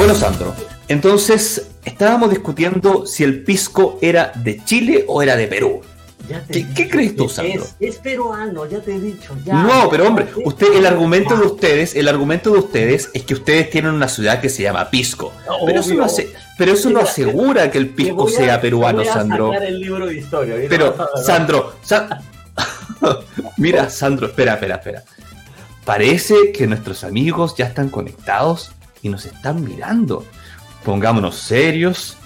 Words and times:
Bueno, 0.00 0.14
Sandro, 0.14 0.54
entonces 0.88 1.72
estábamos 1.84 2.30
discutiendo 2.30 3.04
si 3.04 3.22
el 3.22 3.44
pisco 3.44 3.98
era 4.00 4.32
de 4.34 4.64
Chile 4.64 5.04
o 5.06 5.20
era 5.20 5.36
de 5.36 5.46
Perú. 5.46 5.82
¿Qué, 6.50 6.88
crees 6.88 7.14
tú, 7.14 7.28
Sandro? 7.28 7.66
Es, 7.78 7.98
peruano, 7.98 8.64
ya 8.64 8.80
te 8.80 8.94
he 8.94 8.98
dicho. 8.98 9.36
no, 9.44 9.90
pero 9.90 10.08
hombre, 10.08 10.28
usted, 10.42 10.72
el 10.72 10.86
argumento 10.86 11.36
de 11.36 11.44
ustedes, 11.44 11.94
el 11.94 12.08
argumento 12.08 12.50
de 12.50 12.60
ustedes 12.60 13.10
es 13.12 13.24
que 13.24 13.34
ustedes 13.34 13.68
tienen 13.68 13.92
una 13.92 14.08
ciudad 14.08 14.40
que 14.40 14.48
se 14.48 14.62
llama 14.62 14.88
Pisco. 14.88 15.34
pero 15.66 15.80
eso 15.80 15.92
no, 15.92 16.06
pero 16.56 16.72
eso 16.72 16.88
no 16.88 17.00
asegura 17.00 17.70
que 17.70 17.76
el 17.76 17.90
pisco 17.90 18.26
sea 18.26 18.58
peruano, 18.58 19.04
Sandro. 19.04 19.52
el 19.52 19.80
libro 19.80 20.06
de 20.06 20.14
historia. 20.14 20.54
Pero, 20.66 20.96
Sandro, 21.22 21.74
mira, 23.58 23.90
Sandro, 23.90 24.28
espera, 24.28 24.54
espera, 24.54 24.76
espera. 24.76 25.04
Parece 25.84 26.52
que 26.52 26.66
nuestros 26.66 27.04
amigos 27.04 27.54
ya 27.54 27.66
están 27.66 27.90
conectados 27.90 28.72
y 29.02 29.08
nos 29.08 29.26
están 29.26 29.64
mirando. 29.64 30.24
Pongámonos 30.84 31.36
serios, 31.36 32.16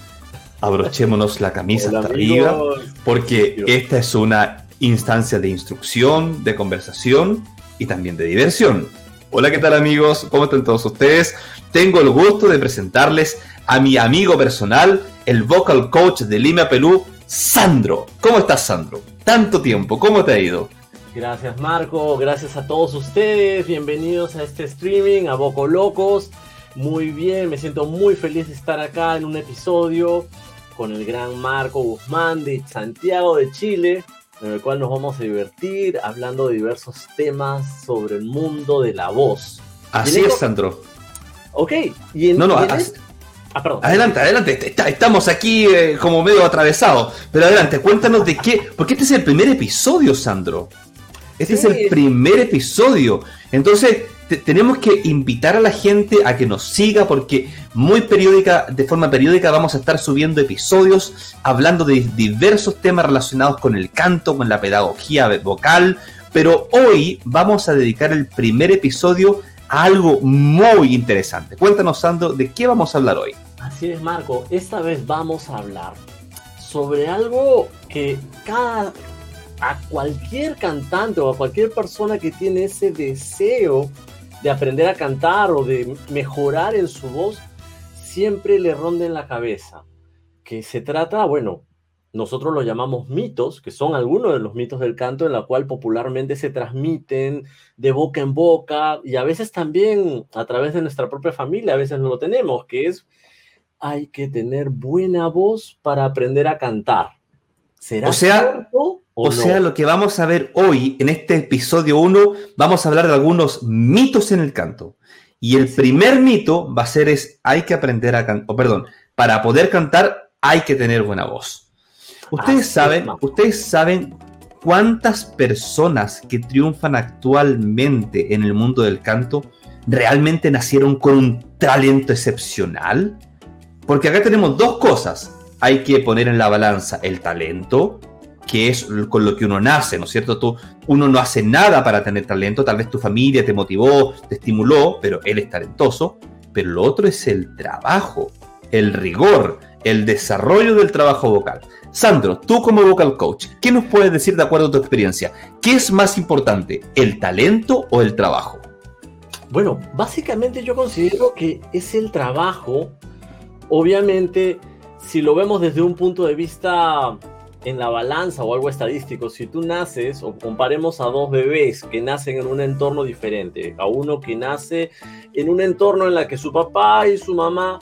abrochémonos 0.61 1.41
la 1.41 1.51
camisa 1.53 1.87
hasta 1.87 2.07
arriba, 2.07 2.57
porque 3.03 3.63
esta 3.67 3.97
es 3.97 4.15
una 4.15 4.65
instancia 4.79 5.39
de 5.39 5.49
instrucción, 5.49 6.43
de 6.43 6.55
conversación 6.55 7.43
y 7.79 7.85
también 7.85 8.17
de 8.17 8.25
diversión. 8.25 8.87
Hola, 9.31 9.51
¿qué 9.51 9.57
tal 9.57 9.73
amigos? 9.73 10.27
¿Cómo 10.29 10.45
están 10.45 10.63
todos 10.63 10.85
ustedes? 10.85 11.35
Tengo 11.71 11.99
el 11.99 12.09
gusto 12.09 12.47
de 12.47 12.57
presentarles 12.57 13.37
a 13.67 13.79
mi 13.79 13.97
amigo 13.97 14.37
personal, 14.37 15.01
el 15.25 15.43
vocal 15.43 15.89
coach 15.89 16.21
de 16.21 16.39
Lima, 16.39 16.69
Perú, 16.69 17.05
Sandro. 17.25 18.05
¿Cómo 18.21 18.37
estás, 18.37 18.65
Sandro? 18.65 19.01
Tanto 19.23 19.61
tiempo, 19.61 19.99
¿cómo 19.99 20.23
te 20.23 20.33
ha 20.33 20.39
ido? 20.39 20.69
Gracias, 21.15 21.59
Marco. 21.59 22.17
Gracias 22.17 22.57
a 22.57 22.67
todos 22.67 22.93
ustedes. 22.93 23.65
Bienvenidos 23.65 24.35
a 24.35 24.43
este 24.43 24.65
streaming, 24.65 25.27
a 25.27 25.35
Boco 25.35 25.65
Locos. 25.65 26.29
Muy 26.75 27.11
bien, 27.11 27.49
me 27.49 27.57
siento 27.57 27.85
muy 27.85 28.15
feliz 28.15 28.49
de 28.49 28.53
estar 28.53 28.81
acá 28.81 29.15
en 29.15 29.23
un 29.23 29.37
episodio 29.37 30.27
con 30.75 30.91
el 30.91 31.05
gran 31.05 31.37
Marco 31.39 31.81
Guzmán 31.81 32.43
de 32.43 32.61
Santiago 32.69 33.37
de 33.37 33.49
Chile, 33.51 34.03
en 34.41 34.51
el 34.51 34.61
cual 34.61 34.79
nos 34.79 34.89
vamos 34.89 35.17
a 35.17 35.23
divertir 35.23 35.97
hablando 36.03 36.49
de 36.49 36.55
diversos 36.55 37.07
temas 37.15 37.85
sobre 37.85 38.17
el 38.17 38.25
mundo 38.25 38.81
de 38.81 38.93
la 38.93 39.09
voz. 39.09 39.61
Así 39.93 40.19
es, 40.19 40.37
Sandro. 40.37 40.81
Ok, 41.53 41.71
y 42.13 42.31
en, 42.31 42.37
no, 42.37 42.45
no, 42.45 42.57
ah, 42.57 43.63
perdón. 43.63 43.79
Adelante, 43.81 44.19
adelante, 44.19 44.75
estamos 44.87 45.29
aquí 45.29 45.65
eh, 45.67 45.97
como 45.97 46.21
medio 46.21 46.43
atravesados, 46.43 47.13
pero 47.31 47.45
adelante, 47.45 47.79
cuéntanos 47.79 48.25
de 48.25 48.35
qué, 48.35 48.69
porque 48.75 48.95
este 48.95 49.05
es 49.05 49.11
el 49.11 49.23
primer 49.23 49.47
episodio, 49.47 50.13
Sandro. 50.13 50.67
Este 51.39 51.53
es 51.53 51.63
el 51.63 51.87
primer 51.89 52.39
episodio. 52.39 53.21
Entonces, 53.51 54.03
tenemos 54.27 54.79
que 54.79 55.01
invitar 55.03 55.55
a 55.55 55.59
la 55.59 55.71
gente 55.71 56.17
a 56.25 56.35
que 56.35 56.45
nos 56.45 56.63
siga 56.63 57.07
porque 57.07 57.49
muy 57.73 58.01
periódica, 58.01 58.65
de 58.69 58.85
forma 58.85 59.09
periódica 59.09 59.51
vamos 59.51 59.75
a 59.75 59.77
estar 59.77 59.99
subiendo 59.99 60.41
episodios 60.41 61.35
hablando 61.43 61.85
de 61.85 62.01
diversos 62.15 62.77
temas 62.81 63.05
relacionados 63.05 63.59
con 63.59 63.75
el 63.75 63.91
canto, 63.91 64.35
con 64.35 64.49
la 64.49 64.59
pedagogía 64.59 65.29
vocal, 65.43 65.99
pero 66.33 66.67
hoy 66.71 67.19
vamos 67.23 67.69
a 67.69 67.73
dedicar 67.73 68.11
el 68.11 68.27
primer 68.27 68.71
episodio 68.71 69.41
a 69.69 69.83
algo 69.83 70.19
muy 70.21 70.93
interesante. 70.93 71.55
Cuéntanos, 71.55 71.99
Sandro, 71.99 72.33
¿de 72.33 72.51
qué 72.51 72.67
vamos 72.67 72.93
a 72.93 72.97
hablar 72.97 73.17
hoy? 73.17 73.33
Así 73.59 73.91
es, 73.91 74.01
Marco. 74.01 74.45
Esta 74.49 74.81
vez 74.81 75.05
vamos 75.05 75.49
a 75.49 75.57
hablar 75.57 75.93
sobre 76.59 77.07
algo 77.07 77.69
que 77.89 78.17
cada 78.45 78.91
a 79.61 79.79
cualquier 79.89 80.55
cantante 80.55 81.21
o 81.21 81.29
a 81.29 81.37
cualquier 81.37 81.71
persona 81.71 82.17
que 82.17 82.31
tiene 82.31 82.65
ese 82.65 82.91
deseo 82.91 83.89
de 84.43 84.49
aprender 84.49 84.87
a 84.87 84.93
cantar 84.93 85.51
o 85.51 85.63
de 85.63 85.95
mejorar 86.09 86.75
en 86.75 86.87
su 86.87 87.09
voz, 87.09 87.39
siempre 87.95 88.59
le 88.59 88.73
ronda 88.73 89.05
en 89.05 89.13
la 89.13 89.27
cabeza. 89.27 89.85
Que 90.43 90.63
se 90.63 90.81
trata, 90.81 91.25
bueno, 91.25 91.63
nosotros 92.15 92.53
lo 92.53 92.61
llamamos 92.61 93.09
mitos, 93.09 93.61
que 93.61 93.71
son 93.71 93.93
algunos 93.93 94.31
de 94.33 94.39
los 94.39 94.55
mitos 94.55 94.79
del 94.79 94.95
canto 94.95 95.25
en 95.25 95.33
la 95.33 95.45
cual 95.45 95.67
popularmente 95.67 96.35
se 96.37 96.49
transmiten 96.49 97.43
de 97.75 97.91
boca 97.91 98.21
en 98.21 98.33
boca 98.33 99.01
y 99.03 99.17
a 99.17 99.23
veces 99.23 99.51
también 99.51 100.25
a 100.33 100.45
través 100.45 100.73
de 100.73 100.81
nuestra 100.81 101.09
propia 101.09 101.33
familia, 101.33 101.73
a 101.73 101.77
veces 101.77 101.99
no 101.99 102.07
lo 102.07 102.17
tenemos, 102.17 102.65
que 102.65 102.85
es 102.85 103.05
hay 103.79 104.07
que 104.07 104.29
tener 104.29 104.69
buena 104.69 105.27
voz 105.27 105.77
para 105.81 106.05
aprender 106.05 106.47
a 106.47 106.57
cantar. 106.57 107.09
¿Será 107.79 108.09
o 108.09 108.13
sea, 108.13 108.39
cierto? 108.39 109.01
O, 109.17 109.31
sea, 109.31 109.61
lo 109.61 109.73
que 109.73 109.85
vamos 109.85 110.19
a 110.19 110.25
ver 110.25 110.51
hoy 110.55 110.97
en 110.99 111.07
este 111.07 111.37
episodio 111.37 111.99
1, 111.99 112.33
vamos 112.57 112.85
a 112.85 112.89
hablar 112.89 113.07
de 113.07 113.13
algunos 113.13 113.63
mitos 113.63 114.33
en 114.33 114.41
el 114.41 114.51
canto. 114.51 114.97
Y 115.39 115.55
el 115.55 115.69
primer 115.69 116.19
mito 116.19 116.73
va 116.75 116.83
a 116.83 116.85
ser 116.85 117.07
es, 117.07 117.39
hay 117.41 117.61
que 117.61 117.73
aprender 117.73 118.13
a 118.13 118.25
cantar, 118.25 118.45
o 118.49 118.57
perdón, 118.57 118.87
para 119.15 119.41
poder 119.41 119.69
cantar 119.69 120.31
hay 120.41 120.61
que 120.61 120.75
tener 120.75 121.03
buena 121.03 121.25
voz. 121.25 121.71
Ustedes 122.29 122.67
saben, 122.67 123.07
ustedes 123.21 123.63
saben 123.63 124.17
cuántas 124.61 125.23
personas 125.23 126.19
que 126.27 126.39
triunfan 126.39 126.97
actualmente 126.97 128.33
en 128.33 128.43
el 128.43 128.53
mundo 128.53 128.81
del 128.81 128.99
canto 128.99 129.49
realmente 129.87 130.51
nacieron 130.51 130.99
con 130.99 131.17
un 131.17 131.57
talento 131.57 132.11
excepcional. 132.11 133.17
Porque 133.87 134.09
acá 134.09 134.21
tenemos 134.21 134.57
dos 134.57 134.77
cosas. 134.79 135.33
Hay 135.61 135.83
que 135.83 135.99
poner 135.99 136.27
en 136.27 136.37
la 136.37 136.49
balanza 136.49 136.99
el 137.01 137.21
talento 137.21 138.01
que 138.45 138.69
es 138.69 138.87
con 139.09 139.25
lo 139.25 139.35
que 139.35 139.45
uno 139.45 139.59
nace, 139.59 139.97
¿no 139.97 140.05
es 140.05 140.11
cierto? 140.11 140.37
Tú, 140.37 140.55
uno 140.87 141.07
no 141.07 141.19
hace 141.19 141.43
nada 141.43 141.83
para 141.83 142.03
tener 142.03 142.25
talento, 142.25 142.63
tal 142.63 142.77
vez 142.77 142.89
tu 142.89 142.99
familia 142.99 143.45
te 143.45 143.53
motivó, 143.53 144.13
te 144.29 144.35
estimuló, 144.35 144.99
pero 145.01 145.19
él 145.23 145.39
es 145.39 145.49
talentoso, 145.49 146.17
pero 146.53 146.69
lo 146.69 146.83
otro 146.83 147.07
es 147.07 147.27
el 147.27 147.55
trabajo, 147.55 148.31
el 148.71 148.93
rigor, 148.93 149.59
el 149.83 150.05
desarrollo 150.05 150.75
del 150.75 150.91
trabajo 150.91 151.29
vocal. 151.29 151.61
Sandro, 151.91 152.39
tú 152.39 152.61
como 152.61 152.83
vocal 152.83 153.17
coach, 153.17 153.47
¿qué 153.61 153.71
nos 153.71 153.85
puedes 153.85 154.11
decir 154.11 154.35
de 154.35 154.43
acuerdo 154.43 154.67
a 154.67 154.71
tu 154.71 154.77
experiencia? 154.77 155.31
¿Qué 155.61 155.73
es 155.73 155.91
más 155.91 156.17
importante, 156.17 156.81
el 156.95 157.19
talento 157.19 157.87
o 157.89 158.01
el 158.01 158.15
trabajo? 158.15 158.59
Bueno, 159.49 159.79
básicamente 159.93 160.63
yo 160.63 160.75
considero 160.75 161.33
que 161.33 161.61
es 161.71 161.95
el 161.95 162.11
trabajo, 162.11 162.89
obviamente, 163.69 164.59
si 164.99 165.21
lo 165.21 165.35
vemos 165.35 165.61
desde 165.61 165.81
un 165.81 165.95
punto 165.95 166.25
de 166.25 166.35
vista 166.35 167.17
en 167.65 167.79
la 167.79 167.89
balanza 167.89 168.43
o 168.43 168.53
algo 168.53 168.69
estadístico, 168.69 169.29
si 169.29 169.47
tú 169.47 169.61
naces 169.61 170.23
o 170.23 170.37
comparemos 170.37 171.01
a 171.01 171.05
dos 171.05 171.29
bebés 171.29 171.83
que 171.83 172.01
nacen 172.01 172.37
en 172.37 172.47
un 172.47 172.61
entorno 172.61 173.03
diferente, 173.03 173.75
a 173.77 173.87
uno 173.87 174.19
que 174.19 174.35
nace 174.35 174.91
en 175.33 175.49
un 175.49 175.59
entorno 175.59 176.07
en 176.07 176.13
la 176.13 176.27
que 176.27 176.37
su 176.37 176.53
papá 176.53 177.07
y 177.07 177.17
su 177.17 177.33
mamá, 177.33 177.79